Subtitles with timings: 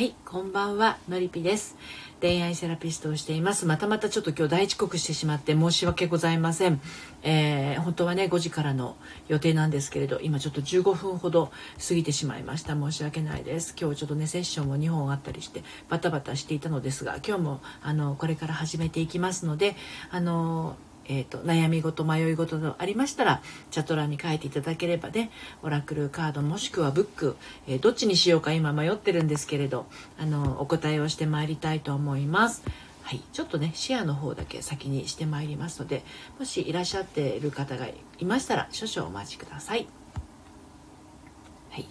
[0.00, 1.76] はい、こんばんは、のりぴです。
[2.22, 3.66] 恋愛セラピストをしています。
[3.66, 6.80] またまたちょっと今日大遅刻してしまって申し訳ございません。
[7.22, 8.96] えー本当はね、5時からの
[9.28, 11.52] 予定なんですけれど、今ちょっと15分ほど
[11.86, 12.76] 過ぎてしまいました。
[12.76, 13.76] 申し訳ないです。
[13.78, 19.76] 今日ちょっとね、セッションも2本あったりして、バタバタしていたのですが、今日もあの、これから始めていきますので、
[20.10, 20.76] あの、
[21.12, 23.42] えー、と悩み事迷い事のありましたら
[23.72, 25.32] チャット欄に書いていただければね
[25.64, 27.36] オラクルカードもしくはブック、
[27.66, 29.86] えーどっちにしようか今迷ってるんですけれど
[30.18, 32.62] あのお答えをしてまいりたいと思います。
[33.02, 36.04] はい、ちょっとねシェアの方だけ先にしてまいりますので
[36.38, 39.88] もしいらっしゃっている方がいましたら少々お待ちください。
[41.70, 41.88] はい、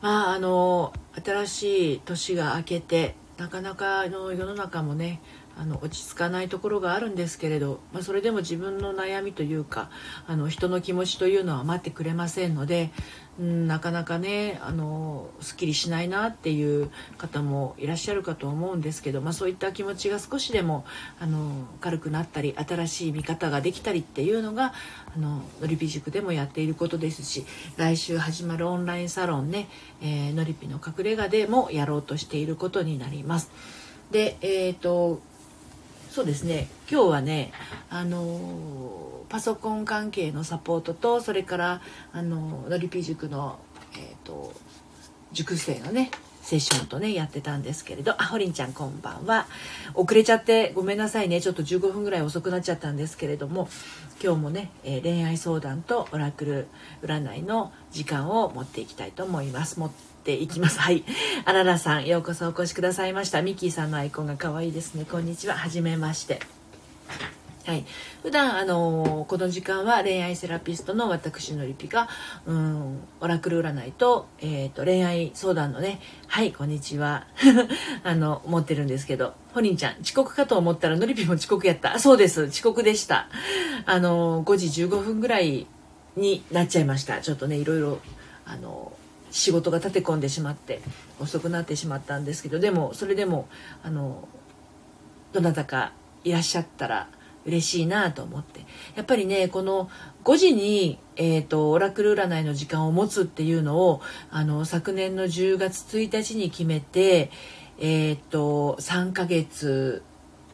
[0.00, 0.92] まああの
[1.24, 5.20] 新しい年が明けてなかなかあの世の中もね
[5.56, 9.90] あの落ち着かないところがあるんですけれど、まあ、それでも自分の悩みというか
[10.26, 12.90] あの人の気持ちというのは待ってくれませんので、
[13.38, 20.84] うん、なかなかねあのすっきりしないなっていう方もいらっしゃるかと思うんですけど、まあ、そういった気持ちが少しでも
[21.20, 24.72] あの軽くなったり新しい見方ができたりっていうのが
[25.14, 29.68] あののりぴ塾でもやっていることですし来週始まるオンラインサロンね、
[30.02, 33.50] えーのりぴの隠れ家でもやろうとしていることになります。
[34.10, 35.20] でえっ、と
[36.14, 36.68] そうですね。
[36.88, 37.50] 今日はね
[37.90, 41.80] あのパソコン関係のサポートとそれから
[42.12, 43.58] あののりぴ塾の、
[43.94, 44.54] えー、と
[45.32, 49.48] 塾生のねセッションとねやってたんですけれどあほりんちゃんこんばんは。
[49.94, 51.40] 遅れちゃってごめんなさいね。
[51.40, 53.68] ちょっと15分ぐらい遅くなっちゃったんですけれども
[54.22, 56.68] 今日もね、えー恋愛相談とオラクル
[57.02, 59.80] 占いの時間を持っていきたいと思います。
[59.80, 59.90] 持っ
[60.24, 60.80] ていきます。
[60.80, 61.04] はい。
[61.44, 63.42] あららさんようこそお越しくださいました。
[63.42, 65.04] ミッキーさんのアイコンが可愛いですね。
[65.04, 65.54] こんにちは。
[65.54, 66.40] はじめまして。
[67.66, 67.86] はい、
[68.22, 72.10] 普段あのこの時間は恋愛セラピストの私のりぴが
[72.44, 76.00] うんオラクル占いと,、えー、と恋愛相談のね。
[76.26, 77.26] はいこんにちは。
[78.04, 79.34] あの持ってるんですけど。
[79.54, 81.98] ほりんちゃん遅刻かと思ったらのりぴも遅刻やった。
[81.98, 82.44] そうです。
[82.44, 83.28] 遅刻でした。
[83.86, 85.66] あの5時15分ぐらい
[86.16, 87.20] になっちゃいました。
[87.20, 87.98] ちょっとねいろいろ
[88.44, 88.92] あの
[89.34, 90.80] 仕事が立て込んでしまって
[91.20, 93.48] 遅くなってしまったんですけどでもそれでも
[93.82, 94.28] あの
[95.32, 97.08] どなたかいらっしゃったら
[97.44, 98.60] 嬉しいなと思って。
[98.94, 99.90] やっぱりねこの
[100.22, 104.00] 5時に、えー、とオラクル占いの時間を持つっていうのを
[104.30, 107.30] あの昨年の10月1日に決めて
[107.78, 110.04] えっ、と3ヶ月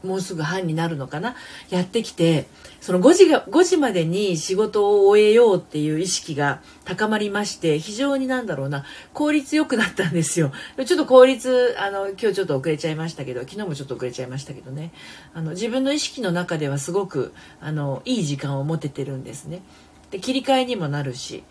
[0.02, 1.36] もうすぐ半になるのかな？
[1.68, 2.46] やってきて
[2.80, 10.52] その5時が5時までに仕事を終えようっていう意識が高まりまして非常になんだろうな効率よくなったんですよ。
[10.84, 14.92] ちょっと効率あの今日ちょっと遅れちゃいましたけど昨日もちょっと遅れちゃいましたけどね。
[15.34, 19.62] あの自分の意識の中ではすごくあのいい時間を持ててるんですね。
[20.10, 21.44] で切り替えにもなるし。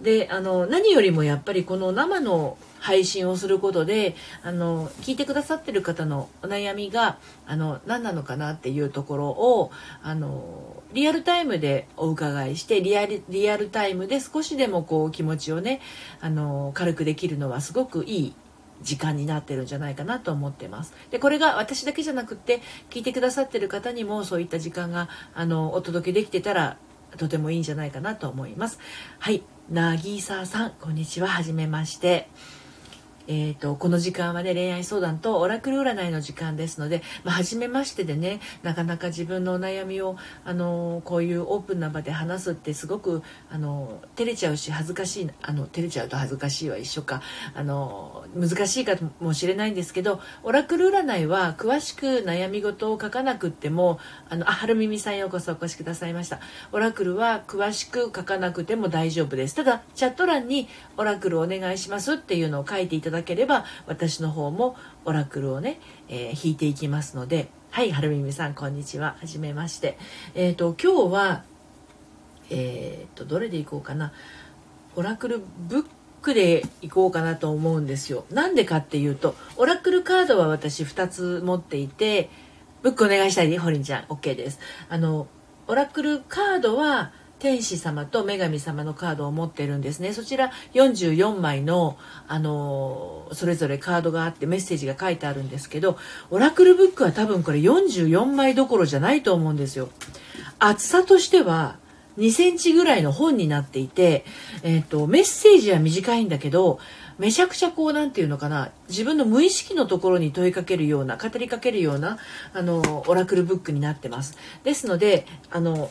[0.00, 9.70] であの何よりもやっぱりこの生の配信をすることであの聞いてくださってる方のお悩みがあの何なのかなっていうところを
[10.02, 15.80] あのリアルタイムでお伺いしてリアルリアルタイムで少しでもこう気持ちをね
[16.20, 18.34] あの軽くできるのはすごくいい
[18.82, 20.92] 時間になってるんじゃないかなと思ってます。
[21.10, 26.76] でこれが私だけじゃなくって聞いてくださってる方にもそういった時間があのお届けできてたら
[27.16, 28.78] とてもいいんじゃないかなと思います。
[29.20, 32.28] はい、なぎささんこんにちははじめまして。
[33.26, 47.22] えー、とこの時間はね恋愛相談とオラクル占いの時間ですので、まあ、初めましてでねなかなか自分のお悩みを、あのこういうオープンな場で話すってすごく、あの照れちゃうし恥ずかしいあの照れちゃうと恥ずかしいは一緒か、
[47.54, 53.98] あの難しいかもしれないんですけどオラクル占いは詳しく悩み事を書かなくっても
[54.28, 56.40] あのあはるみみさんようこそお越しくださいました。
[56.72, 59.54] オラクルは詳しく書かなくても大丈夫です。
[59.54, 69.16] ただチャット欄にオラクルお願いしますっていうのを書いていただだければ私の方もオラクルをね、えー引いていきますのではいはるみみさんこんにちは。
[69.20, 69.98] はじめまして。
[70.36, 71.42] えっ、と今日は
[72.48, 74.12] えっ、とどれでいこうかな。
[74.94, 75.86] オラクルブッ
[76.22, 78.26] クでいこうかなと思うんですよ。
[78.30, 82.30] なんでかっていうとオラクルカードは私2つ持っていて
[82.82, 84.04] ブックお願いしたいねホリンちゃん。
[84.04, 84.60] OK です。
[84.88, 85.26] あの
[85.66, 87.12] オラクルカードは
[87.44, 90.14] 天使様と女神様のカードを持ってるんですね。
[90.14, 95.98] そちら44枚の、あのそれぞれカードがあってメッセージが書いてあるんですけど
[96.30, 99.90] オラクルブックは多分これ44枚どころじゃないと思うんですよ。
[100.58, 101.76] 厚さとしては
[102.16, 104.24] 2センチぐらいの本になっていて、
[104.62, 106.78] えっとメッセージは短いんだけど
[107.18, 112.16] めちゃくちゃこうなんていうのかな自分の無意識のところに問いかけるような語りかけるような
[112.54, 114.38] あのオラクルブックになってます。
[114.62, 115.90] ですのであの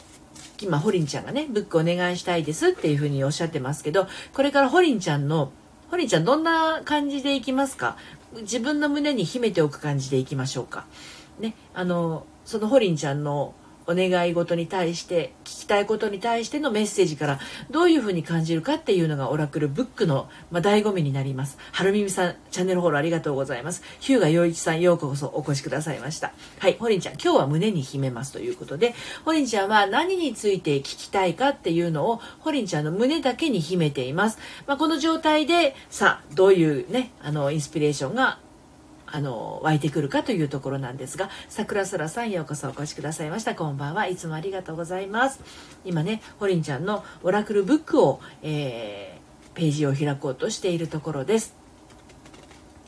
[0.61, 5.51] 今ホリンちゃんがねブックお願いしたいですっていうふうにおっしゃってますけどこれからホリンちゃんの
[5.89, 7.97] ホリンちゃんどんな感じでいきますか？
[8.41, 10.85] 自分の胸に秘めておく感じでいきましょうか。
[11.39, 13.53] ね、あのそのホリンちゃんの
[13.87, 17.39] お願い事に対して聞きたいことに対してのメッセージから
[17.71, 21.57] どういうふうに感じるかっていうのがオラクルブックの、まあ、醍醐味になります。
[21.71, 23.83] はるみみさんチャンネルフォローありがとうございます。
[23.99, 26.33] 日向陽一さんようこそお越しくださいました。
[26.59, 28.93] はいホリンちゃん今日は胸に秘めますということで
[29.25, 38.39] ホリンちゃんは何について聞きたいかっていうのをホリンちゃんの胸だけに秘めています、まあ、この状態でさあどういうねあのインスピレーションが
[39.15, 43.53] あの湧いてくるかというところなんですが桜空さんようこそお越しくださいました。
[43.53, 44.07] こんばんは。
[44.07, 45.39] いつもありがとうございます。
[45.85, 51.62] 今ねホリンちゃんのオラクルブックを、えー、ページを開こうとしているところです。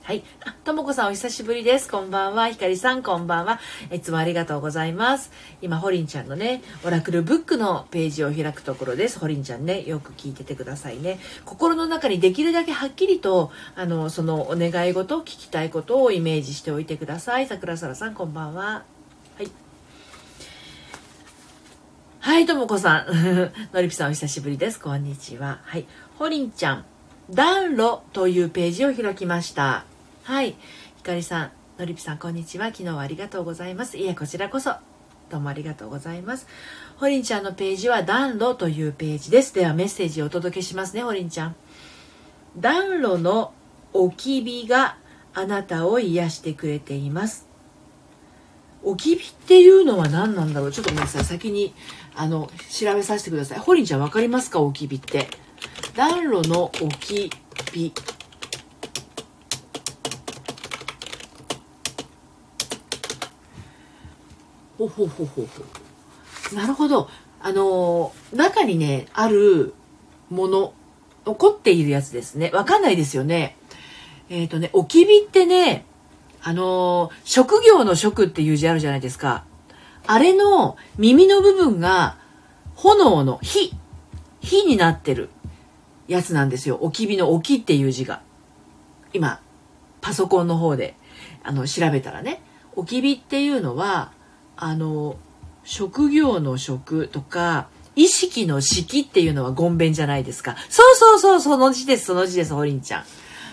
[0.05, 0.23] はい。
[0.45, 1.89] あ、ともこさんお久しぶりです。
[1.89, 2.49] こんばんは。
[2.49, 3.59] ひかりさんこんばんは。
[3.91, 5.31] いつもありがとうございます。
[5.63, 9.17] 今、ホリンちゃんのね、オラクルブックのページを開くところです。
[9.17, 11.17] ホリンちゃんね、よく聞いててくださいね。
[11.43, 17.47] 心の中にできるだけはっきりと、あの、そのお願い事、聞きたいことをイメージしておいてください。
[17.47, 18.83] 桜空さんこんばんは。
[19.37, 19.49] はい。
[22.19, 23.41] はい、ともこさん。
[23.73, 24.79] のりぴさんお久しぶりです。
[24.79, 25.61] こんにちは。
[25.63, 25.87] はい。
[26.19, 26.85] ホリンちゃん、
[27.31, 29.83] 暖炉というページを開きました。
[30.25, 30.55] はい。
[30.97, 32.71] ひかりさん、のりぴさん、こんにちは。
[32.71, 33.99] 昨日はありがとうございます。
[33.99, 34.71] いえ、こちらこそ。
[35.29, 36.47] どうもありがとうございます。
[36.97, 39.53] ほりんちゃんのページは暖炉というページです。
[39.53, 41.55] ではメッセージをお届けしますね、ほりんちゃん。
[42.57, 43.53] 暖炉の
[43.93, 44.97] 置き火が
[45.35, 47.47] あなたを癒してくれています。
[48.81, 50.71] 置き火っていうのは何なんだろう？
[50.71, 51.23] ちょっとごめんなさい。
[51.23, 51.75] 先に、
[52.15, 53.59] あの、調べさせてください。
[53.59, 54.59] ほりんちゃんわかりますか？
[54.59, 55.27] 置き火って。
[55.95, 57.29] 暖炉の置き
[57.71, 57.93] 火。
[64.77, 66.55] ほほほほほ。
[66.55, 67.09] なるほど。
[67.41, 69.73] あの、中にね、ある
[70.29, 70.73] もの、
[71.25, 72.51] 残っているやつですね。
[72.53, 73.57] わかんないですよね。
[74.29, 75.85] えっ、ー、とね、置き火ってね、
[76.41, 79.45] あの、職業の職っていう字あるじゃないですか。
[80.07, 82.17] あれの耳の部分が
[82.75, 83.73] 炎の火、
[84.41, 85.29] 火になってる
[86.07, 86.75] やつなんですよ。
[86.81, 88.21] 置き火の置きっていう字が。
[89.13, 89.39] 今、
[90.01, 90.95] パソコンの方で、
[91.43, 92.43] あの、調べたらね。
[92.75, 94.11] 置き火っていうのは、
[94.57, 95.17] あの
[95.63, 100.55] 職業の職とか意識の式っていうのはゴンベンじゃないですか。
[100.69, 103.03] そうそうそう、その字です、その字です、ホリンちゃん。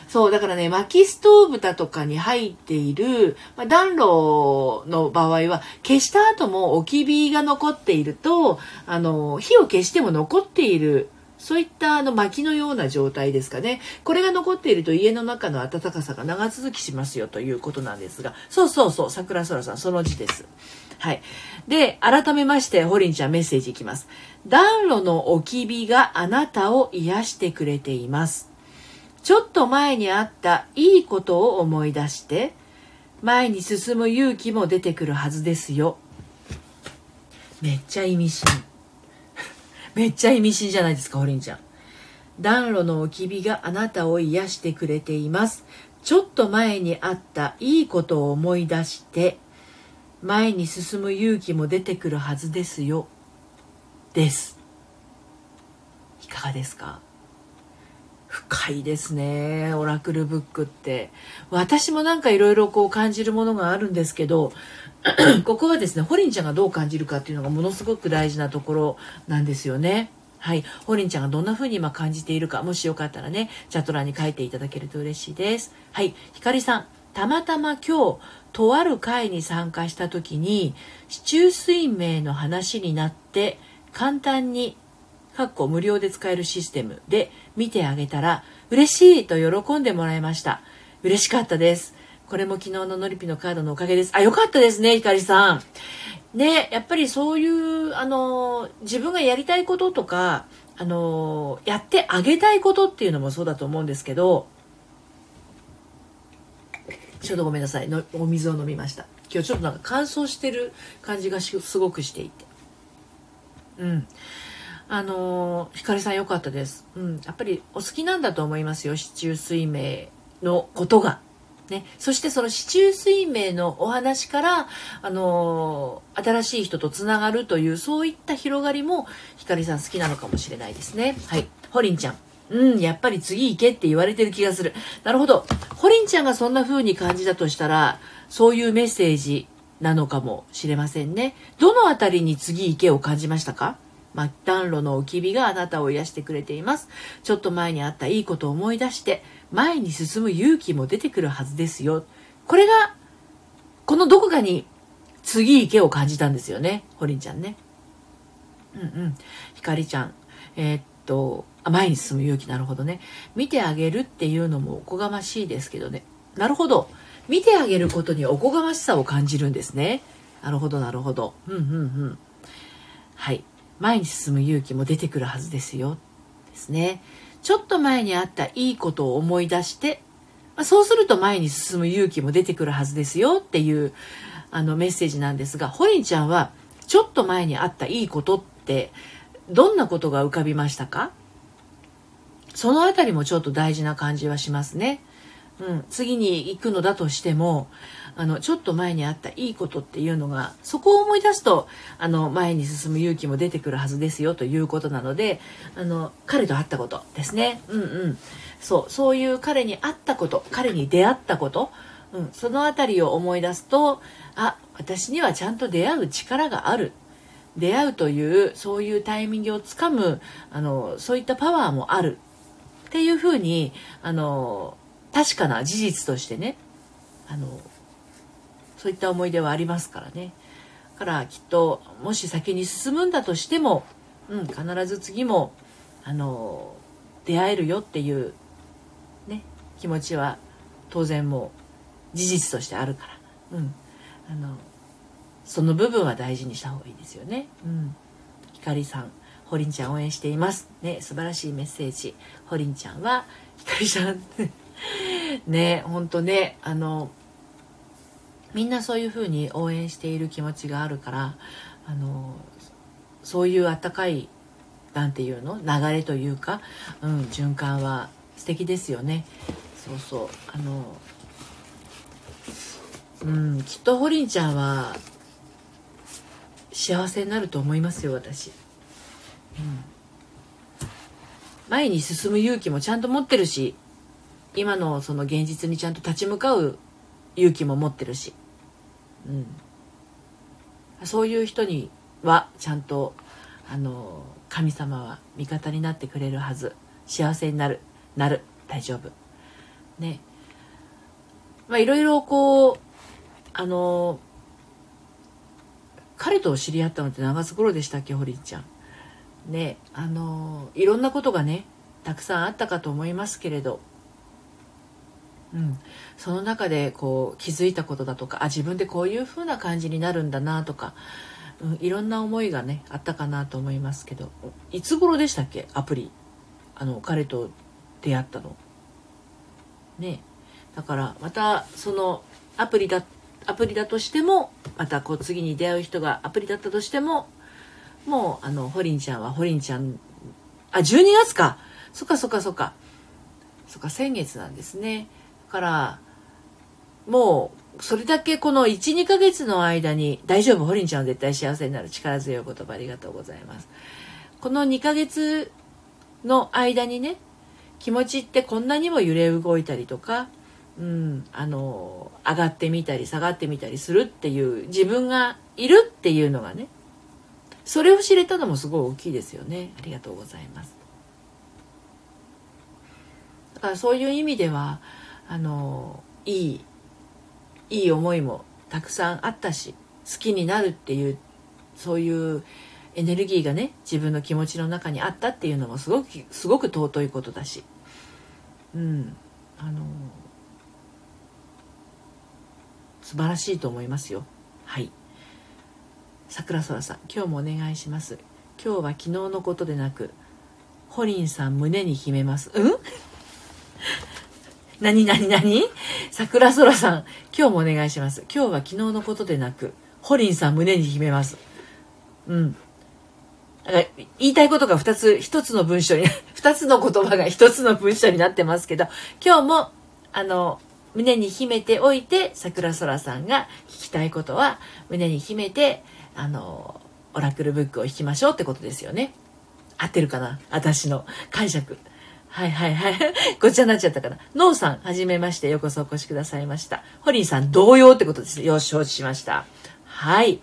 [0.08, 11.08] そう、だからね、薪ストーブだとかに入っている、まあ、暖炉の場合は、消した後も置き火が残っていると、あの、火を消しても残っている
[11.42, 13.80] そういったあの薪のような状態ですかね。
[14.04, 20.46] これが残っていると家の中の暖かさが長続きしますよということなんですが、そうそうそう、桜空さん、その字です。
[21.02, 21.22] はい。
[21.66, 24.06] で、改めまして、ホリンちゃんメッセージいきます。
[24.46, 28.48] 暖炉の置き火があなたを癒してくれています。
[29.24, 32.54] ちょっと前にあったいいことを思い出して、
[33.20, 35.96] 前に進む勇気も出てくるはずですよ。
[37.60, 38.62] めっちゃ意味深。
[39.96, 41.58] めっちゃ意味深じゃないですか、ホリンちゃん。
[42.40, 45.64] 暖炉の置き火があなたを癒してくれています。
[46.04, 49.38] ちょっと前にあったいいことを思い出して、
[50.22, 53.08] 前に進む勇気も出てくるはずですよ。
[54.14, 54.58] です。
[56.22, 57.00] いかがですか？
[58.28, 59.74] 深いですね。
[59.74, 61.10] オラクルブックって。
[61.50, 64.52] 私もなんかいろいろこう感じるものがあるんですけど、
[65.44, 68.96] ここはですね、ホリンちゃんがどう感じるかっていうのがものすごく大事なところ
[69.28, 70.10] なんですよね。
[70.38, 70.64] はい。
[70.86, 75.74] ホリンちゃんがどんな風に今感じているか、もしよかったらね、チャット欄に書いていただけると嬉しいです。
[75.92, 76.14] はい。
[76.32, 78.18] ひかりさん、たまたま今日、
[78.52, 80.74] とある会に参加した時に、
[81.08, 83.58] 市中水明の話になって、
[83.92, 84.76] 簡単に、
[85.36, 90.60] かっこ無料で使えるシステムで見てあげたら、嬉しいと喜んでもらいました。
[91.02, 91.94] 嬉しかったです。
[92.28, 94.12] これも昨日のノリピのカードのおかげです。
[94.14, 95.62] あ、よかったですね、ひかりさん。
[96.34, 104.46] ね、やっぱりそういう、あの、自分がやりたいこととか、あの、やってあげたいことっていうのもそうだと思うんですけど、
[107.22, 107.88] ちょっとごめんなさい。
[107.88, 109.06] のお水を飲みました。
[109.32, 112.44] 今日ちょっとなんか乾燥してる感じがすごくしていて。
[113.78, 114.06] うん。
[114.88, 118.96] あのひかりさん良かったです、うん、やっぱりお好きなんだと思いますよ。
[118.96, 120.08] 市中水明
[120.42, 121.20] のことが。
[121.70, 124.68] ね、そしてその市中水明のお話から、
[125.00, 131.16] あのー、新しい人とつながるというそういった広がりもひかりさん好きなのかもしれないですね。
[131.28, 131.46] はい。
[131.70, 132.16] ホリンちゃん。
[132.52, 134.74] うん、やっぱり次行けって言われてる気がする。
[135.04, 135.46] なるほど。
[135.76, 139.48] ホリンちゃんがそんな風に感じたとしたら、そういうメッセージ
[139.80, 141.34] なのかもしれませんね。
[141.58, 143.78] どのあたりに次行けを感じましたか？
[144.12, 146.88] ま暖炉の置き火があなたを癒してくれています。
[147.22, 152.04] ちょっと前にあったいいことを思い出して、前に進む勇気も出てくるはずですよ。
[152.46, 152.94] これが、
[153.86, 154.66] このどこかに
[155.22, 156.84] 次行けを感じたんですよね。
[156.96, 157.56] ホリンちゃんね。
[158.74, 159.16] うんうん。
[159.54, 160.14] ひかりちゃん。
[160.56, 163.00] えー、っと、前に進む勇気、なるほどね。
[163.36, 166.02] 見てあげるっていうのもおこがましいですけどね。
[166.36, 166.88] なるほど。
[167.28, 170.02] 見てあげることにおこがましさを感じるんですね。
[170.42, 171.34] なるほど、なるほど。
[171.46, 171.64] うんうんう
[172.06, 172.18] ん。
[173.14, 173.44] はい。
[173.78, 175.98] 前に進む勇気も出てくるはずですよ。
[176.50, 177.02] ですね。
[177.42, 180.02] ちょっと前にあったいいことを思い出して、
[180.56, 183.92] ま、そうすると前に進む勇気も出てくるはずですよっていう
[184.50, 186.50] あのメッセージなんですが、ホリンちゃんは
[186.86, 188.92] ちょっと前にあったいいことって
[189.48, 191.10] どんなことが浮かびましたか？
[192.54, 195.00] そのあたりもちょっと大事な感じはしますね。
[195.60, 197.68] うん、次に行くのだとしても
[198.16, 201.68] あのちょっと前にあったいいことっていうのがそこを思い出すと
[201.98, 205.40] あの前に進む勇気も出てくるはずですよということなので
[205.76, 207.60] あの彼と会ったことですね。
[207.68, 208.18] うんうん。
[208.60, 208.92] そう。
[208.92, 211.70] そういう彼に会ったこと彼に出会ったこと、
[212.12, 214.00] うん、その辺りを思い出すと
[214.34, 216.92] あ私にはちゃんと出会う力がある。
[217.56, 222.18] 出会うというそういうタイミングをつかむあのそういったパワーもある。
[222.92, 223.72] っていうふうに
[224.02, 224.76] あの
[225.14, 226.58] 確かな事実としてね
[227.26, 227.58] あの
[228.76, 230.34] そういった思い出はありますからね。
[230.98, 233.86] だからきっともし先に進むんだとしても、
[234.28, 235.54] うん、必ず次も
[236.04, 236.74] あの
[237.24, 238.34] 出会えるよっていう
[239.26, 239.40] ね
[239.78, 240.36] 気持ちは
[240.90, 241.50] 当然も
[242.14, 243.06] う事実としてあるか
[243.52, 243.74] ら、うん、
[244.30, 244.56] あの
[245.46, 247.46] その部分は大事にした方がいいですよね。
[247.64, 247.96] うん、
[248.52, 249.12] ひかりさん。
[249.52, 250.70] ほりんちゃん応援しています。
[250.80, 252.14] ね、素晴らしいメッセージ。
[252.46, 253.26] ほりんちゃんは、
[253.58, 254.22] ひかりちゃん
[255.46, 257.10] ねほんとねあの
[258.54, 261.34] みんなそういうふうに応援している気持ちがあるから
[261.86, 262.34] あの
[263.22, 264.30] そういうあったかい
[264.94, 266.62] なんていうの流れというか、
[267.02, 269.26] うん、循環は素敵ですよね
[269.76, 270.96] そうそうあの
[273.22, 274.96] うんきっとホリンちゃんは
[276.72, 278.50] 幸せになると思いますよ私、
[281.68, 283.74] 前に進む勇気もちゃんと持ってるし
[284.54, 286.78] 今のその現実にちゃんと立ち向かう
[287.36, 288.34] 勇気も持ってるし、
[289.26, 289.46] うん、
[291.04, 291.90] そういう人に
[292.22, 293.14] はちゃんと
[293.70, 296.76] あの神様は味方になってくれるはず。
[297.06, 297.80] 幸せになる。
[298.16, 298.42] なる。
[298.68, 299.10] 大丈夫。
[299.98, 300.20] ね。
[301.68, 302.78] まあいろいろこう
[303.54, 304.18] あの
[306.16, 308.64] 彼と知り合ったのって長津頃でしたっけ堀ちゃん。
[309.46, 311.64] ねあのいろんなことがね
[312.04, 313.80] たくさんあったかと思いますけれど。
[315.54, 315.78] うん、
[316.16, 320.94] その中でこう気づいたことだとかあ自分でこういう風な感じになるんだなとか、
[321.60, 324.30] うん、いろんな思いがねあったかなと思いますけど。
[324.70, 325.68] いつ頃でしたっけ？
[325.74, 326.10] アプリ。
[326.74, 327.50] あの彼と
[328.00, 328.56] 出会ったの。
[329.98, 330.20] ね。
[330.74, 332.22] だからまたその
[332.56, 333.04] アプリだ
[333.44, 337.28] アプリだとしてもまたこう次に出会う人がアプリだったとしても
[338.06, 339.98] もうあのホリンちゃんはホリンちゃん
[340.72, 341.58] あ12月か。
[341.92, 342.72] そっかそっかそっか。
[343.66, 345.06] そっか先月なんですね。
[345.48, 346.00] だから
[347.06, 350.64] もうそれだけこの12ヶ月の間に大丈夫？
[350.64, 351.90] ホリンちゃんは絶対幸せになる。
[351.90, 353.68] 力強いお言葉ありがとうございます。
[354.40, 355.50] この2ヶ月
[356.24, 357.16] の間にね
[357.78, 360.28] 気持ちってこんなにも揺れ動いたりとか、
[360.78, 366.68] うん、あの上がってみたり下がってみたりするっていう自分がいるっていうのがね
[367.64, 369.72] それを知れたのもすごい大きいですよね。
[369.78, 370.74] ありがとうございます。
[373.54, 374.80] だからそういう意味では
[375.28, 376.64] あのいい
[377.70, 381.18] いい思いもたくさんあったし好きになるっていう
[381.76, 382.42] そういう
[382.94, 387.64] エネルギーがね自分の気持ちの中にあったっていうのもすごくすごく尊いことだし。
[388.74, 389.16] うん。
[389.58, 389.80] あの
[393.00, 394.24] 素晴らしいと思いますよ。
[396.32, 398.18] 桜空さん今日もお願いします
[398.64, 400.14] 今日は昨日のことでなく
[400.88, 402.72] ホリンさん胸に秘めますうん？
[404.80, 405.62] 何何何？
[406.10, 407.04] 桜空さん、
[407.36, 408.24] 今日もお願いします。
[408.34, 411.36] 今日は昨日のことでなく、ホリンさん胸に秘めます。
[412.26, 412.56] うん。
[414.18, 418.86] 言いたいことが2つ、1つの文章に、 2つの言葉が1つの文章になってますけど、
[419.24, 419.70] 今日も、
[420.12, 420.60] あの、
[420.94, 424.58] 胸に秘めておいて、桜空さんが聞きたいことは、
[424.90, 426.80] 胸に秘めて、あの、
[427.14, 429.12] オラクルブックを引きましょうってことですよね。
[429.78, 430.38] 合ってるかな？
[430.50, 431.78] 私の解釈。
[432.28, 432.98] はいはいはい。
[433.40, 434.18] ごっちゃになっちゃったかな？
[434.34, 435.48] ノーさん、はじめまして。
[435.48, 436.82] ようこそお越しくださいました。
[437.00, 438.42] ホリーさん、同様ってことです。
[438.42, 439.44] よし、承知しました。
[439.84, 440.40] はい。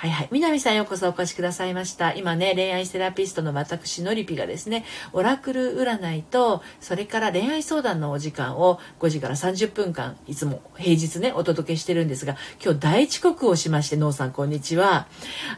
[0.00, 0.28] はいはい。
[0.30, 2.14] 南さんようこそお越しくださいました。
[2.14, 15.06] 今ね、恋愛セラピストの私、のりぴがですね、オラクル占いと、それから恋愛相談のお時間を5時から30分間、いつも平日ね、お届けしてるんですが、今日大遅刻をしまして、のうさんこんにちは。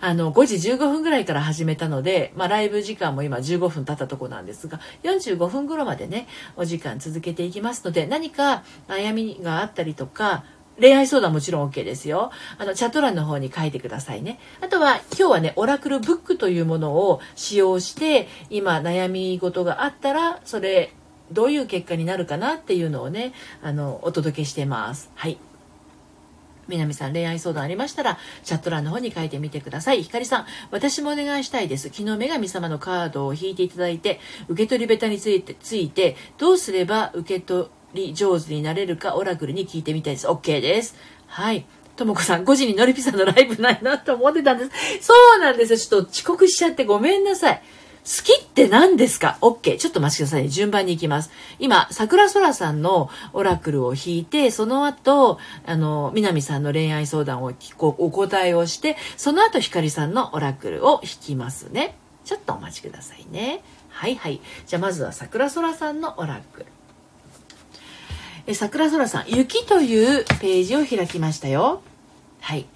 [0.01, 10.43] あの、5時15分ぐらいから始めたので、まあ、ライブ時間も今15分経ったとこなんですが、45分頃までね、お時間続けていきますので、何か悩みがあったりとか、
[10.81, 12.31] 恋愛相談もちろん OK ですよ。
[12.59, 14.39] あの、チャット欄の方に書いてくださいね。
[14.61, 20.93] あとは、今日はね、オラクルブックというものを使用して、今悩み事があったら、それ、
[21.31, 25.11] どういう結果になるかなっていうのをね、あの、お届けしてます。
[25.15, 25.39] はい。
[26.69, 30.03] 南さん、恋愛相談ありましたら、チャット欄の方に書いてみてください。
[30.03, 31.89] ひかりさん、私もお願いしたいです。
[31.89, 40.27] 昨日女神様のカードを引いていただいて、受け取りベタについて、ついて、どうすれば受け取り上手になれるかオラクルに聞いてみたいです。
[40.27, 40.95] OK です。
[41.27, 41.65] はい。
[41.97, 44.71] ともこさん、5時にのりぴさんのライブないなと思ってたんです。
[45.03, 45.79] そうなんですよ。
[45.79, 47.63] ちょっと遅刻しちゃってごめんなさい。
[48.05, 49.79] 好きって何ですか ?OK。
[49.79, 50.49] ちょっと待ちくださいね。
[50.49, 51.31] 順番に行きます。
[51.61, 61.97] 今、桜空さんのオラクルを引いて、その後、あの、南さんの恋愛相談をこうお答えをして、その後、光さんのオラクルを引きますね。
[62.25, 63.63] ちょっとお待ちくださいね。
[63.89, 64.41] はいはい。
[64.67, 66.67] じゃあまずは桜空さんのオラクル。
[68.47, 71.81] え桜空さん、雪というページを開きましたよ。
[72.41, 72.67] はい。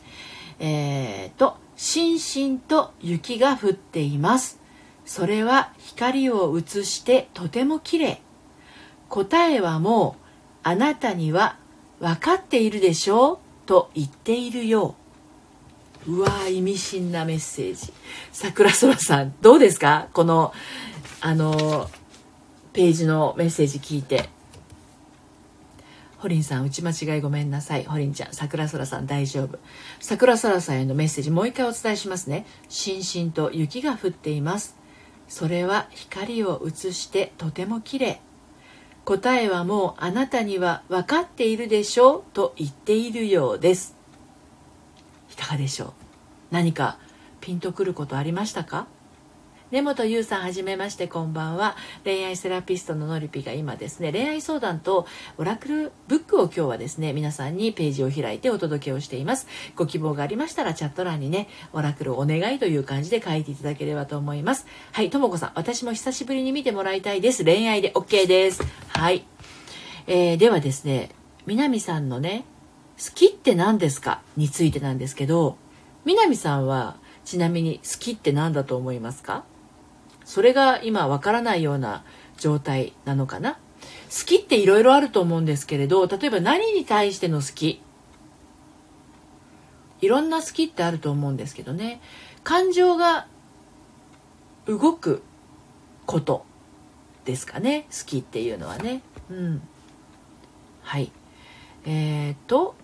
[0.60, 4.60] えーと、しんしんと雪が降っています。
[5.04, 8.20] それは光を映してとても綺麗。
[9.08, 10.22] 答えはもう、
[10.62, 11.58] あなたには
[12.00, 14.94] 分かっているでしょうと言っているよ
[16.06, 16.12] う。
[16.12, 17.92] うわー、意味深なメッセージ。
[18.32, 20.06] 桜空さん、どうですか？
[20.12, 20.52] この、
[21.20, 21.90] あの、
[22.72, 24.30] ページのメッセージ聞いて。
[26.26, 27.84] ホリンさん、打ち間違いごめんなさい。
[27.84, 29.60] ホリンちゃん、桜空さん大丈夫。
[30.00, 32.46] 桜空さんへのメッセージもう一回お伝えしますね。
[32.68, 34.76] しんしんと雪が降っています。
[35.28, 38.20] それは光を映してとても綺麗。
[39.04, 43.94] 答えはもうあなたには分かっているでしょうと言っているようです。
[45.30, 45.92] いかがでしょう？
[46.50, 46.98] 何か
[47.40, 48.88] ピンとくることありましたか？
[49.72, 51.74] 根本優さんはじめましてこんばんは。
[52.04, 59.48] 恋愛セラピストののりぴが今ですね恋愛相談とオラクルブックを今日はですね皆さんにページを開いてお届けをしています。
[59.74, 64.66] ご希望がありましたらチャット欄にねオラクルお願いという感じで書いていただければと思います。
[64.92, 67.44] はいともこさん私も久しぶりに見てもらいたいです。
[67.44, 68.62] 恋愛で OK です。
[68.90, 69.24] はい、
[70.06, 71.10] えー、ではですね
[71.44, 72.44] 南さんのね
[73.04, 74.22] 好きって何ですか？
[74.36, 75.56] についてなんですけど
[76.04, 79.44] 南さんはちなみに好きって何だと思いますか？
[80.26, 82.04] それが今わからないような
[82.36, 83.54] 状態なのかな？
[83.54, 83.58] 好
[84.26, 87.80] きっていろいろあると思うんですけれど例えば何に対しての好き？
[90.02, 92.02] いろんな好きってあると思うんですけどね。
[92.44, 93.26] 感情が
[94.66, 95.22] 動く
[96.04, 96.44] こと
[97.24, 97.86] ですかね？
[97.90, 99.02] 好きっていうのはね。
[99.30, 99.62] うん。
[100.82, 101.10] はい。
[101.86, 102.74] えー、っと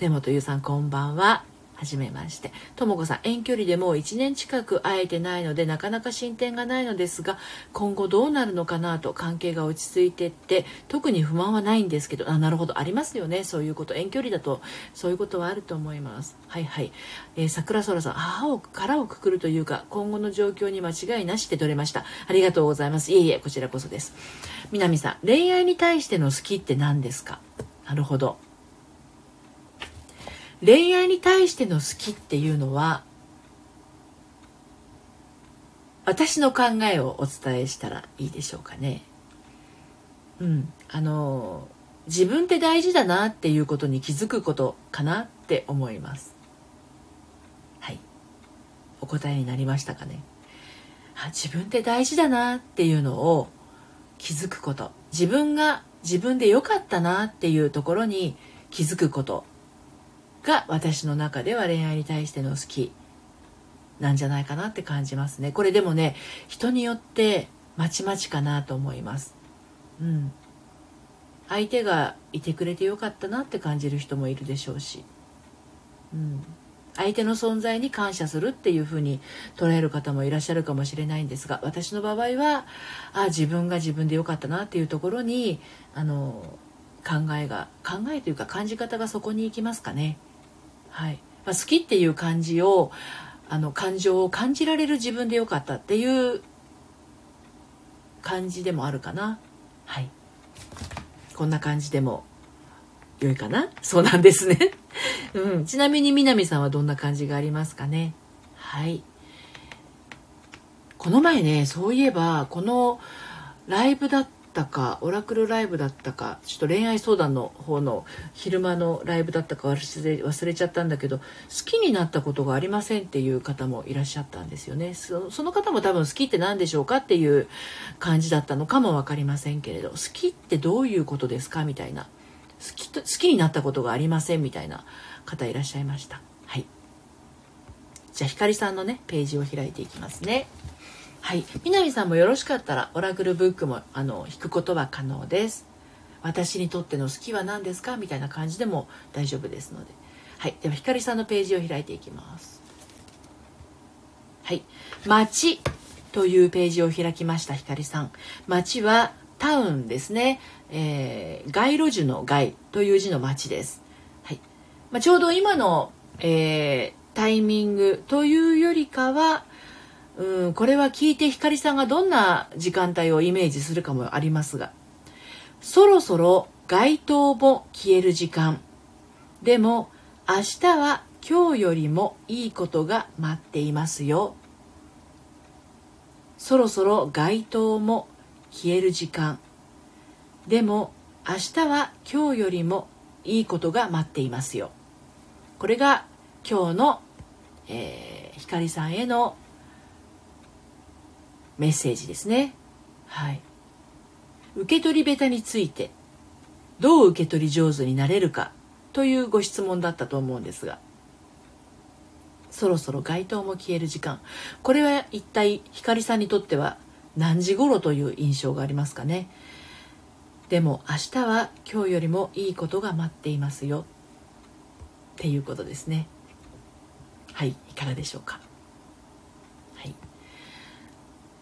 [0.00, 1.44] 根本優さんこんばんは。
[1.76, 2.52] はじめまして。
[2.74, 7.38] ともこさん、遠距離でもう1年近く会えてないので、なかなか進展がないのですが、
[7.72, 13.44] 今後どうなるのかなと関係が落ち着いてって、特に不満はないんですけど、あ、なるほど、ありますよね。
[13.44, 13.94] そういうこと。
[13.94, 14.60] 遠距離だと、
[14.94, 16.36] そういうことはあると思います。
[16.48, 16.92] はいはい。
[17.36, 22.04] えー、桜空さん、母を、殻をくくるというか、今後の状況に間違いなしで取れました。
[22.26, 23.12] ありがとうございます。
[23.12, 24.14] いえいえ、こちらこそです。
[24.72, 27.40] 南さん、恋愛に対しての好きって何ですか？
[27.86, 28.38] なるほど。
[30.64, 33.04] 恋愛に対しての好きっていうのは
[36.06, 39.02] 私の考えをお伝えしたらいいでしょうかね。
[40.40, 41.66] うん、あの
[42.06, 46.36] 自分って大事だなっていうことに気づくことかなって思います。
[47.80, 47.98] はい、
[49.00, 50.22] お答えになりましたかね。
[51.16, 53.48] あ自分って大事だなっていうのを
[54.18, 58.36] 気づくこと自分が自分で良かったなっていうところに
[58.70, 59.44] 気づくこと
[60.46, 62.92] が私の中では恋愛に対しての好き
[64.00, 65.52] なんじゃないかなって感じますね。
[65.52, 66.14] これでもね
[66.48, 69.34] 人によってまちまちかなと思います。
[70.00, 70.32] うん。
[71.48, 75.04] 相手がいてくれてよかったなって感じる人もいるでしょうし、
[76.12, 76.44] うん、
[76.94, 79.20] 相手の存在に感謝するっていうふうに
[79.56, 82.66] 捉える方もいらっしゃるかもしれないんですが私の場合は
[83.12, 85.60] あ自分が自分でよかったなっていうところに
[85.94, 86.58] あの
[87.06, 90.18] 考えが考えというか感じ方がそこに行きますかね。
[90.96, 92.90] はいまあ、好きっていう感じを
[93.50, 96.42] あの感情を感じられる自分でよかったっていう
[98.22, 99.38] 感じでもあるかな
[99.84, 100.08] はい
[101.34, 102.24] こんな感じでも
[103.20, 103.68] 良いかな？
[103.82, 104.58] そうなんですね。
[105.34, 105.64] うん。
[105.64, 108.14] ちなみに南さんはどんな感じがありますかね？
[108.56, 109.02] はい。
[110.98, 113.00] この前ね、そういえば、この
[113.68, 121.24] ライブだったか、オラクルライブだったか、ちょっと恋愛相談の方の昼間のライブだったか忘れ忘れちゃったんだけど、好
[121.66, 124.94] きになったことがありませんっていう方もいらっしゃったんですよね。
[124.94, 127.48] そその方も多分好きって何でしょうかっていう
[127.98, 132.08] 感じだったのかも分かりませんけれど、好きってどういうことですかみたいな。
[132.58, 134.84] 好きと好きになったことがありませんみたいな
[135.24, 136.64] 方いらっしゃいましたはい
[138.12, 140.46] じゃあひかりさんのねページを開いていきますね
[141.26, 141.44] はい。
[141.64, 145.66] 南さんもよろしかったらオラクルブックもあの引くことは可能です。
[146.22, 147.96] 私にとっての好きは何ですか？
[147.96, 149.90] みたいな感じでも大丈夫ですので。
[150.38, 150.54] はい。
[150.62, 152.62] ではひかりさんのページを開いていきます。
[154.44, 154.62] はい。
[155.04, 155.60] 街
[156.12, 158.12] というページを開きましたひかりさん。
[158.46, 160.38] 街はタウンですね、
[160.70, 163.82] えー、街路樹の街という字の町です、
[164.22, 164.40] はい。
[164.92, 169.44] まあ、ちょうど今の、えー、タイミングというよりかは
[170.16, 174.72] うんこれは聞いて光さんがどんな時間帯をイメージするかもありますが。
[175.60, 178.60] そろそろ街灯も消える時間。
[179.42, 179.90] でも
[180.28, 184.34] 明日は今日よりもいいことが待っていますよ。
[186.38, 188.08] そろそろ街灯も
[188.50, 189.38] 消える時間。
[190.46, 190.92] でも
[191.28, 192.88] 明日は今日よりも
[193.24, 194.70] いいことが待っていますよ。
[195.58, 196.06] これが
[196.48, 197.00] 今日の、
[197.68, 199.36] えー、光さんへの
[201.58, 202.54] メッセージですね。
[203.06, 203.40] はい。
[204.56, 205.90] 受け取り下手について
[206.80, 208.52] どう受け取り上手になれるか
[208.94, 210.78] というご質問だったと思うんですが
[212.50, 214.20] そろそろ街灯も消える時間。
[214.62, 216.78] これは一体光さんにとっては
[217.14, 219.28] 何時頃という印象がありますかね。
[220.48, 223.80] でも明日は今日よりもいいことが待っていますよ。
[223.80, 223.84] っ
[225.16, 226.08] ていうことですね。
[227.34, 228.40] はいいかがでしょうか
[229.74, 229.94] はい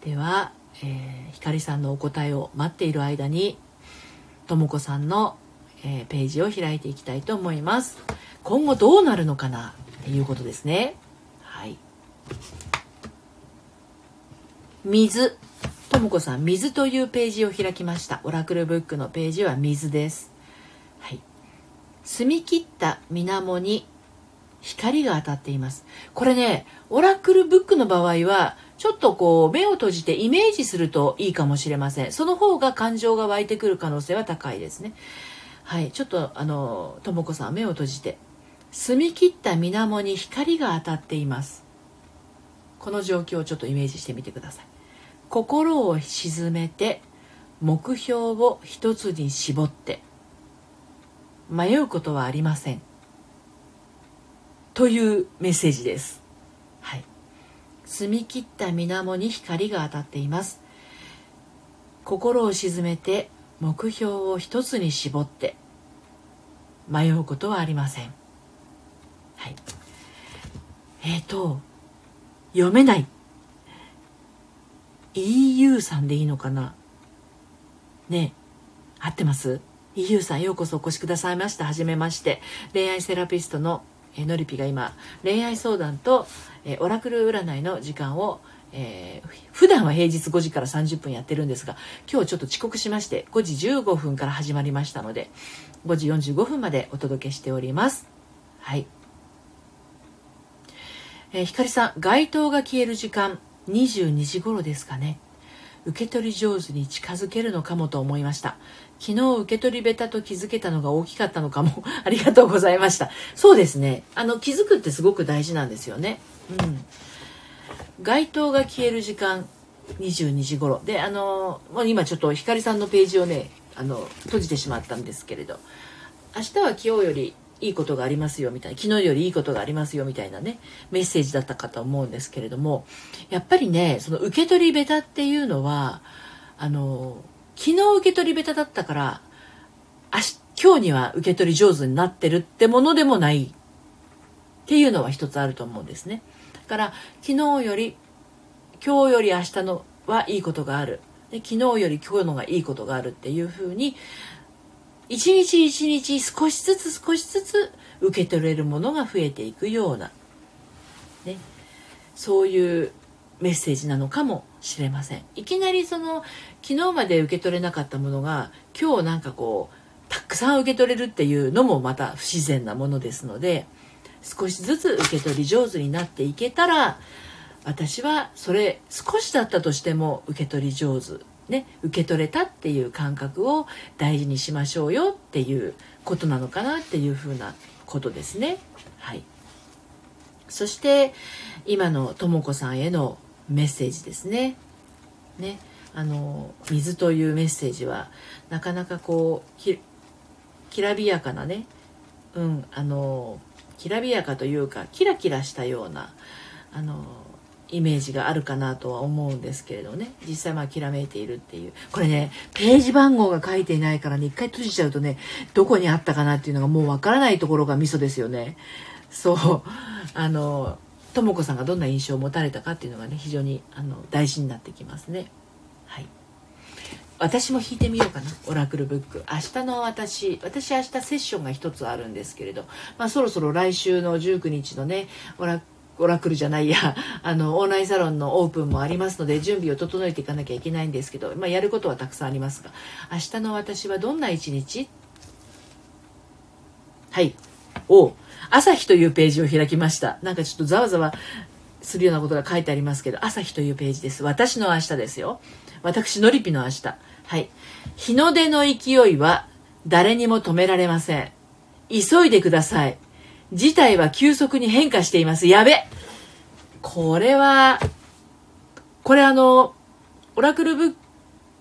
[0.05, 3.57] では、えー、光さんのお答えを待っている間に
[4.47, 5.35] とも子さんの、
[5.83, 7.97] えー、ページを開いていきたいと思います
[8.43, 10.95] 今後どうなるのかなっていうことですね
[11.41, 11.77] はい
[14.85, 15.35] 水
[15.89, 18.19] ともこさん、水というページを開きました。
[18.23, 20.31] オラクルブックのページは水です。
[20.99, 21.21] はい。
[22.03, 23.87] 澄み切った水面に
[24.59, 25.85] 光が当たっています。
[26.13, 32.11] これね、オラクルブックの場合は、ちょっとこう、目を閉じてイメージするといいかもしれません。
[32.11, 34.93] その方が感情が湧いてくる可能性は高いですね。
[35.63, 35.91] はい。
[35.91, 38.17] ちょっと、あの、ともこさん、目を閉じて。
[38.71, 41.63] 澄み切った水面に光が当たっています。
[42.79, 44.65] この状況をちょっとイメージしてみてください。
[45.29, 47.01] 心を沈めて
[47.61, 50.01] 目標を一つに絞って
[51.49, 52.81] 迷うことはありません
[54.73, 56.24] というメッセージです。
[57.85, 60.61] 澄み切った水面に光が当たっています。
[62.03, 65.55] 心を沈めて目標を一つに絞って
[66.87, 68.13] 迷うことはありません。
[69.37, 69.55] はい。
[71.03, 71.59] えっ、ー、と、
[72.53, 73.05] 読めない
[75.13, 76.75] EU さんでいいのかな？
[78.09, 78.33] ね
[78.99, 79.61] 合ってます
[79.95, 81.65] ?EU さんようこそお越しくださいました。
[81.65, 82.41] はじめまして。
[82.73, 83.83] 恋愛セラピストの
[84.17, 86.27] えのりぴが今、恋愛相談と
[86.63, 88.41] えオラクル占いの時間を
[88.77, 91.77] えー、普段は平日5時から30分やってるんですが
[92.11, 95.29] 今日ちょっと遅刻しまして5時15分から始まりましたので
[95.87, 98.09] 5時45分までお届けしております。
[98.59, 98.85] はい、
[101.31, 105.19] えー、ひかりさん街灯が消える時間22時頃ですかね。
[105.85, 108.57] 受け取り上手に近づけるのかもと思いました。
[108.99, 111.83] 昨日受け取り下手と気づけたのが大きかったのかも。
[112.03, 113.09] ありがとうございました。
[113.35, 114.03] そうですね。
[114.15, 116.19] あの気づくってすごく大事なんですよね。
[116.59, 116.85] うん。
[118.01, 119.47] 街灯が消える時間
[119.99, 120.81] 22時頃。
[120.85, 125.59] であのもう今ちょっと光さんのページをねあの閉じてしまったんですけれど。
[126.35, 130.59] 明日は今日よりいいことがありますよみたいな昨日よりいいことがありますよみたいなね
[130.91, 132.85] メッセージだったかと思うんですけれども
[133.29, 136.01] やっぱりねその受け取り下手っていうのは
[136.57, 137.17] あの
[137.55, 139.21] 昨日受け取り下手だったから
[140.13, 143.53] 明日今日には受け取り上手になってるってものでもない。
[144.65, 146.21] っていうのは一つあると思うんですね。
[146.53, 147.95] だから昨日より
[148.83, 151.01] 今日より明日のはいいことがある。
[151.29, 153.95] で昨日より今日のがいいことがあるっていうふうに
[155.09, 160.11] 一日一日少しずつ少しずつ受け取れるものが増えていくような、
[161.25, 161.37] ね、
[162.15, 162.91] そういう
[163.39, 166.23] メッセージなのかもしれませんいきなりその
[166.63, 169.75] 昨日まで受け取れなかったものが今日なんかこう
[170.09, 173.67] たくさん受け取れるっていうのもまた不自然なものですので
[174.23, 176.97] 少しずつ受け取り上手になっていけたら
[177.63, 187.53] 私はそれ少しだったとしても受け取り上手ね受け取れたっていう感覚を大事にしましょうよっていうことなのかなっていうふうな
[187.85, 188.57] ことですね。
[188.97, 189.23] はい、
[190.47, 191.13] そして
[191.67, 193.19] 今のとも子さんへの
[193.49, 194.55] メッセージですね。
[195.37, 195.59] ね。
[195.93, 198.09] あの水というメッセージは
[198.49, 199.61] なかなかこう
[200.69, 201.65] きらびやかなね。
[202.33, 203.39] うんあの
[203.77, 206.13] きらびやかというかキラキラしたような
[206.73, 207.05] あの
[207.69, 210.11] イメージがあるかなとは思うんですけれどね。
[210.27, 211.73] 実際まあきらめいているっていう。
[211.91, 215.17] これねページ番号が書いていないからね一回閉じちゃうとね
[215.53, 218.57] どこにあったかなっていうのがもうわからないところがミソですよね。
[219.09, 219.69] そう。
[220.13, 220.77] あの
[221.15, 225.31] とも子さんがどんな印象を持たれたかっていうのがね非常にあの大事になってきますね。
[225.87, 226.05] はい。
[227.17, 228.27] 私も引いてみようかな。
[228.47, 229.23] オラクルブック。
[229.31, 232.65] 明日の私私明日セッションが一つあるんですけれど、
[232.97, 235.61] まあ、そろそろ来週の19日のねオラ
[235.97, 236.77] オラクルじゃないや
[237.23, 242.71] あのオンラインサロンのオープンもありますので準備を整えていかなきゃいけないんですけど、まあ、やることはたくさんありますが
[243.09, 244.89] 明日の私はどんな一日？
[247.11, 247.33] はい。
[247.87, 248.13] お
[248.49, 250.17] 朝日というページを開きました。
[250.21, 251.13] なんかちょっとざわざわ
[251.81, 254.23] するようなことが書いてありますけど朝日というページです。
[254.23, 255.39] 私の明日ですよ。
[255.83, 256.87] 私のりぴの明日。
[257.25, 257.49] はい。
[257.95, 259.47] 日の出の勢いは
[259.87, 261.31] 誰にも止められません。
[261.89, 262.97] 急いでください。
[263.53, 265.47] 事態は急速に変化しています。
[265.47, 265.85] やべ。
[266.81, 267.79] これは、
[269.03, 269.75] これあの、
[270.35, 270.93] オラクルブッ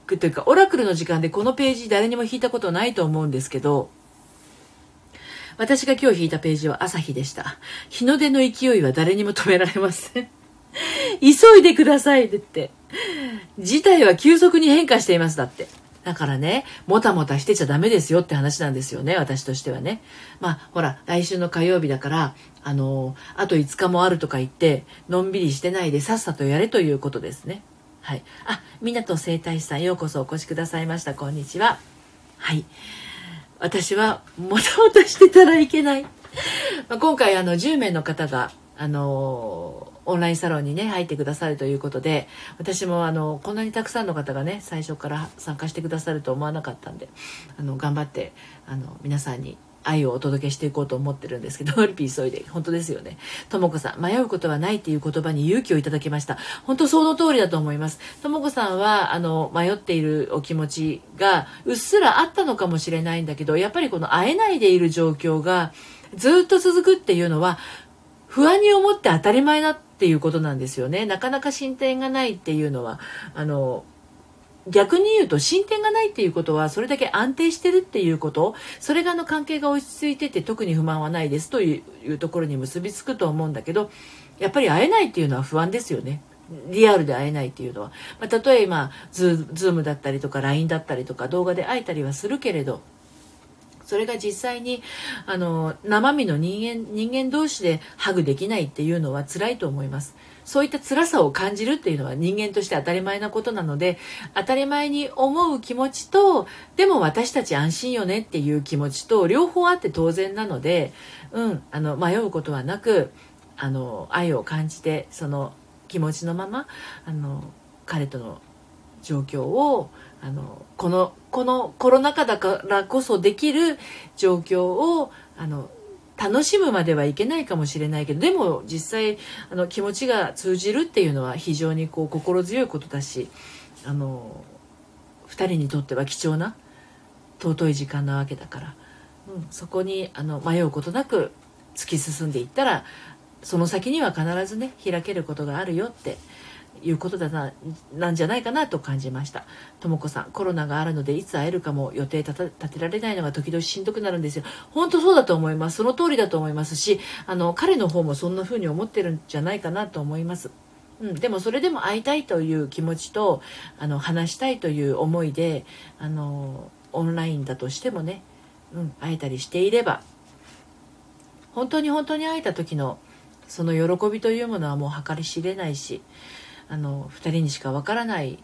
[0.06, 3.90] クというか、オラクルの時間でこのページ誰にも引いたことないと思うんですけど、
[5.56, 7.58] 私が今日引いたページは朝日でした。
[7.88, 10.28] 日の出の勢いは誰にも止められません。
[11.20, 12.70] 急いでくださいって。
[13.58, 15.68] 事態は急速に変化していますだって。
[16.04, 20.02] だからね、もたもたしてちゃダメですよって話なんですよね、私としてはね。
[20.38, 27.62] まあ、ほら、来週の火曜日だから、あの、あと5日もあるとか言って、のんびりしてないでさっさとやれということですね。
[28.02, 28.22] はい。
[28.44, 31.14] あ、港生態師さん、ようこそお越しくださいました。
[31.14, 31.78] こんにちは。
[32.36, 32.66] はい。
[33.58, 36.02] 私は、もたもたしてたらいけない。
[36.88, 47.08] まあ、今回、あの、10名の方が、あのオンラインサロンにね入ってくださるということで私もあのこんなにたくさんの方がね最初から参加してくださると思わなかったんで
[47.56, 48.32] あの頑張って
[48.66, 53.18] あの皆さんに愛をお届けしていこうと思ってるんですけど、 リピー急いで、本当ですよね。
[53.48, 56.38] ともこさん、迷うことはないっていう言葉に勇気をいただきました。
[56.64, 58.00] 本当その通りだと思います。
[58.22, 65.72] ともこさんは、あの、迷っているお気持ちが、うっすらあったのかもしれないんだけど、やっぱりこの会えないでいる状況が、
[66.16, 67.58] ずっと続くっていうのは、
[68.26, 71.06] 不安に思って当たり前だっていうことなんですよね。
[71.06, 72.98] なかなか進展がないっていうのは、
[73.34, 73.84] あの、
[74.68, 83.90] 逆に言うと進展がないっていうことはそれだけ安定してるっていうことそれがあの関係が落ち着いてて特に不満はないですというところに結びつくと思うんだけど
[84.38, 86.20] やっぱり会えないっていうのは不安ですよね。
[86.68, 92.82] リアルで会えないっていうのは、まあ、例えばズームだったりとか LINE だったりとか動画で会えたりはするけれど
[93.84, 94.82] それが実際に
[95.26, 100.16] あの生身の人間人間同士でハグできないっていうのは辛いと思います。
[100.44, 103.98] そういった辛さを感じるっていうのは人間として当たり前なことなので
[104.34, 110.92] 当たり前に思う気持ちとでも私たち安心よねっていう気持ちと両方あって当然なので、
[111.32, 113.10] うん、あの迷うことはなく
[113.56, 115.54] あの愛を感じてその
[115.88, 116.66] 気持ちのまま
[117.06, 117.44] あの
[117.86, 118.40] 彼との
[119.02, 119.90] 状況を
[120.24, 123.78] あのこのこのコロナ禍だからこそできる
[124.16, 125.68] 状況をあの
[126.16, 129.18] 楽しむまではいけないかもしれないけどでも実際
[129.50, 133.28] あの気持ちが通じるっていうのは非常にこう心強いことだし
[133.84, 134.44] あの
[135.28, 136.56] 2人にとっては貴重な
[137.40, 138.74] 尊い時間なわけだから、
[139.28, 141.32] うん、そこにあの迷うことなく
[141.74, 142.84] 突き進んでいったら
[143.42, 146.16] その先には必ずね開けることがあるよって
[146.84, 147.52] いうことだな
[147.96, 149.44] なんじゃないかなと感じました。
[149.80, 154.44] とも子さんコロナがあるのでいつ会えるかも予定立てられないのが時々しんどくなるんですよ。
[154.70, 155.76] 本当そうだと思います。
[155.78, 160.50] その通りだと思いますしあの彼の方もそんな風に思ってるんじゃないかなと思います。
[161.00, 163.42] うん、でもそれでも会いたいという気持ちと
[163.78, 165.64] あの話したいという思いで
[165.98, 168.22] あのオンラインだとしてもね、
[168.72, 170.02] うん、会えたりしていれば
[171.52, 172.98] 本当に本当に会えた時の
[173.48, 176.02] その喜びというものはもう計り知れないし
[176.68, 178.38] あの2人にしかわからない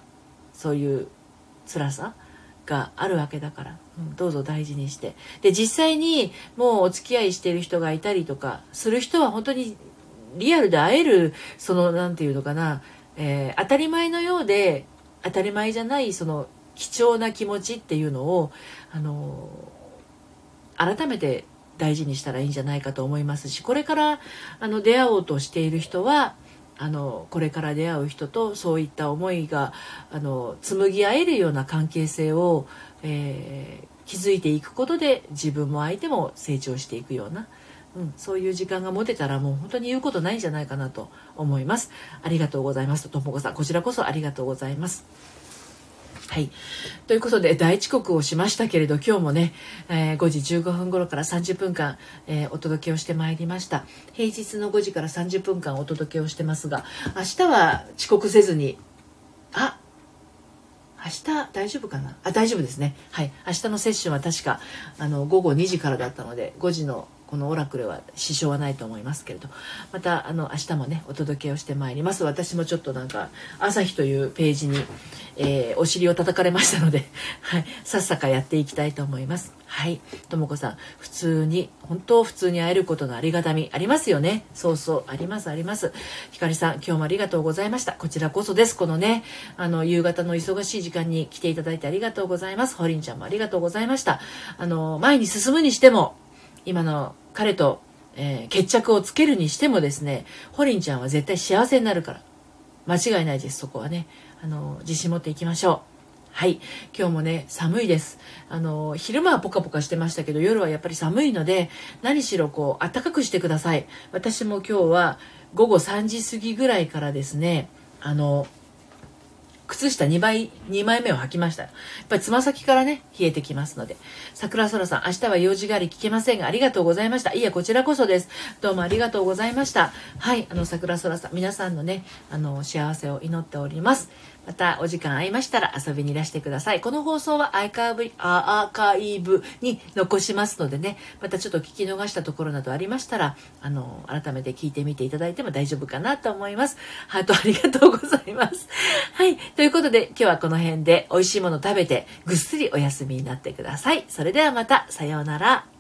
[0.53, 1.09] そういう
[1.67, 2.15] 辛さ
[2.67, 5.15] があるわけだから、うん、どうぞ大事にして。
[5.43, 9.77] で実際にもうお付き合いしてる人がいたりとかする人は本当に
[10.37, 12.83] リアルで会えるその何て言うのかな、
[13.17, 14.87] えー、当たり前のようで
[15.23, 18.53] 当たり前じゃないその貴重な気持ちっていうのを
[18.93, 19.49] あの
[20.77, 21.45] 改めて
[21.77, 24.21] 大事にしたらいいんじゃないかと思いますしこれから
[24.61, 26.37] あの出会おうとしている人は
[26.83, 29.75] あのこれから出会う人とそういった思いが
[30.11, 32.67] あの紡ぎ合えるような関係性を、
[33.03, 37.49] えー、築いていくことで自分も相手も成長していくような、
[37.97, 41.91] うん、そういう時間が持てたらもう本当に言うことないんじゃないかなと思います。
[42.23, 45.05] ありがとうございますともこさんこちらこそありがとうございます。
[46.31, 46.49] はい。
[47.09, 49.53] ということで、大遅刻をしましたけれど、今日もね、
[49.89, 53.85] えー、5時15分頃から30分間、えー、お届けをしてまいりました。
[54.13, 56.85] 平日の5時から30分間お届けをしてますが、
[57.17, 58.79] 明日は遅刻せずに、
[59.53, 59.81] あ
[61.05, 62.17] 明日大丈夫かな？
[62.23, 62.95] あ、大丈夫ですね。
[63.11, 63.33] はい。
[63.45, 64.61] 明日のセッションは確か、
[65.01, 69.49] あの、午後2時からだったので、5時のこのオラクルは支障はないと思いますけれど。
[69.93, 72.25] またあの明日もねお届けをしてまいります。
[72.25, 73.29] 私もちょっとなんか
[73.61, 74.85] 朝日というページに、
[75.37, 77.09] えー、お尻を叩かれましたので、
[77.43, 79.53] はい、さっさかやっていきたいと思います。
[79.67, 80.01] はい。
[80.29, 84.45] とも子さん普通に本当普通に会えることのありがたみありますよね。
[84.53, 85.93] そうそうありますあります。
[86.33, 87.93] ひかりさん今日もありがとうございました。
[87.93, 88.77] こちらこそです。
[88.77, 89.23] このね
[89.57, 92.75] あの夕方の忙しい時間に来ていただいてありがとうございます。
[92.75, 94.21] ほりんちゃんもありがとうございました。
[94.59, 96.17] あの前に進むにしても
[96.71, 97.81] 今の彼と、
[98.15, 102.23] えー、決着をつけるにしてもですねホリンちゃんは絶対幸せになるから。
[102.87, 104.07] 間違いないですそこはね。
[104.43, 105.81] あの自信持っていきましょう。
[106.31, 106.61] はい。
[106.97, 108.21] 今日もね寒いです。
[108.49, 111.71] あの昼間はポカポカしてましたけど夜はやっぱり寒いので
[112.03, 113.87] 何しろこう暖かくしてください。
[114.13, 115.19] 私も今日は
[115.55, 117.69] 午後3時過ぎぐらいからですね
[118.01, 118.47] あの
[119.71, 121.63] 靴下2枚、2枚目を履きました。
[121.63, 121.73] やっ
[122.09, 123.97] ぱりつま先からね、冷えてきますので。
[124.35, 127.33] 桜空さん、明日は用事があり聞けませんが、ありがとうございました。
[127.33, 128.29] いや、こちらこそです。
[128.61, 129.93] どうもありがとうございました。
[130.19, 134.11] はい、あの、桜空さん、皆さんのね、あの、幸せを祈っております。
[134.47, 136.81] またお時間合いましたら遊びにいらしてください。
[136.81, 146.77] この放送はアーカイブアーカイブに残しますのでね、またちょっと聞き逃したところなどありましたら、あの、改めて聞いてみていただいても大丈夫かなと思います。
[147.09, 148.69] ハートありがとうございます。
[149.15, 149.37] はい。
[149.37, 154.05] ということで今日はこの辺で美味しいもの食べてぐっすりお休みになってください。
[154.09, 155.80] それではまた、さようなら。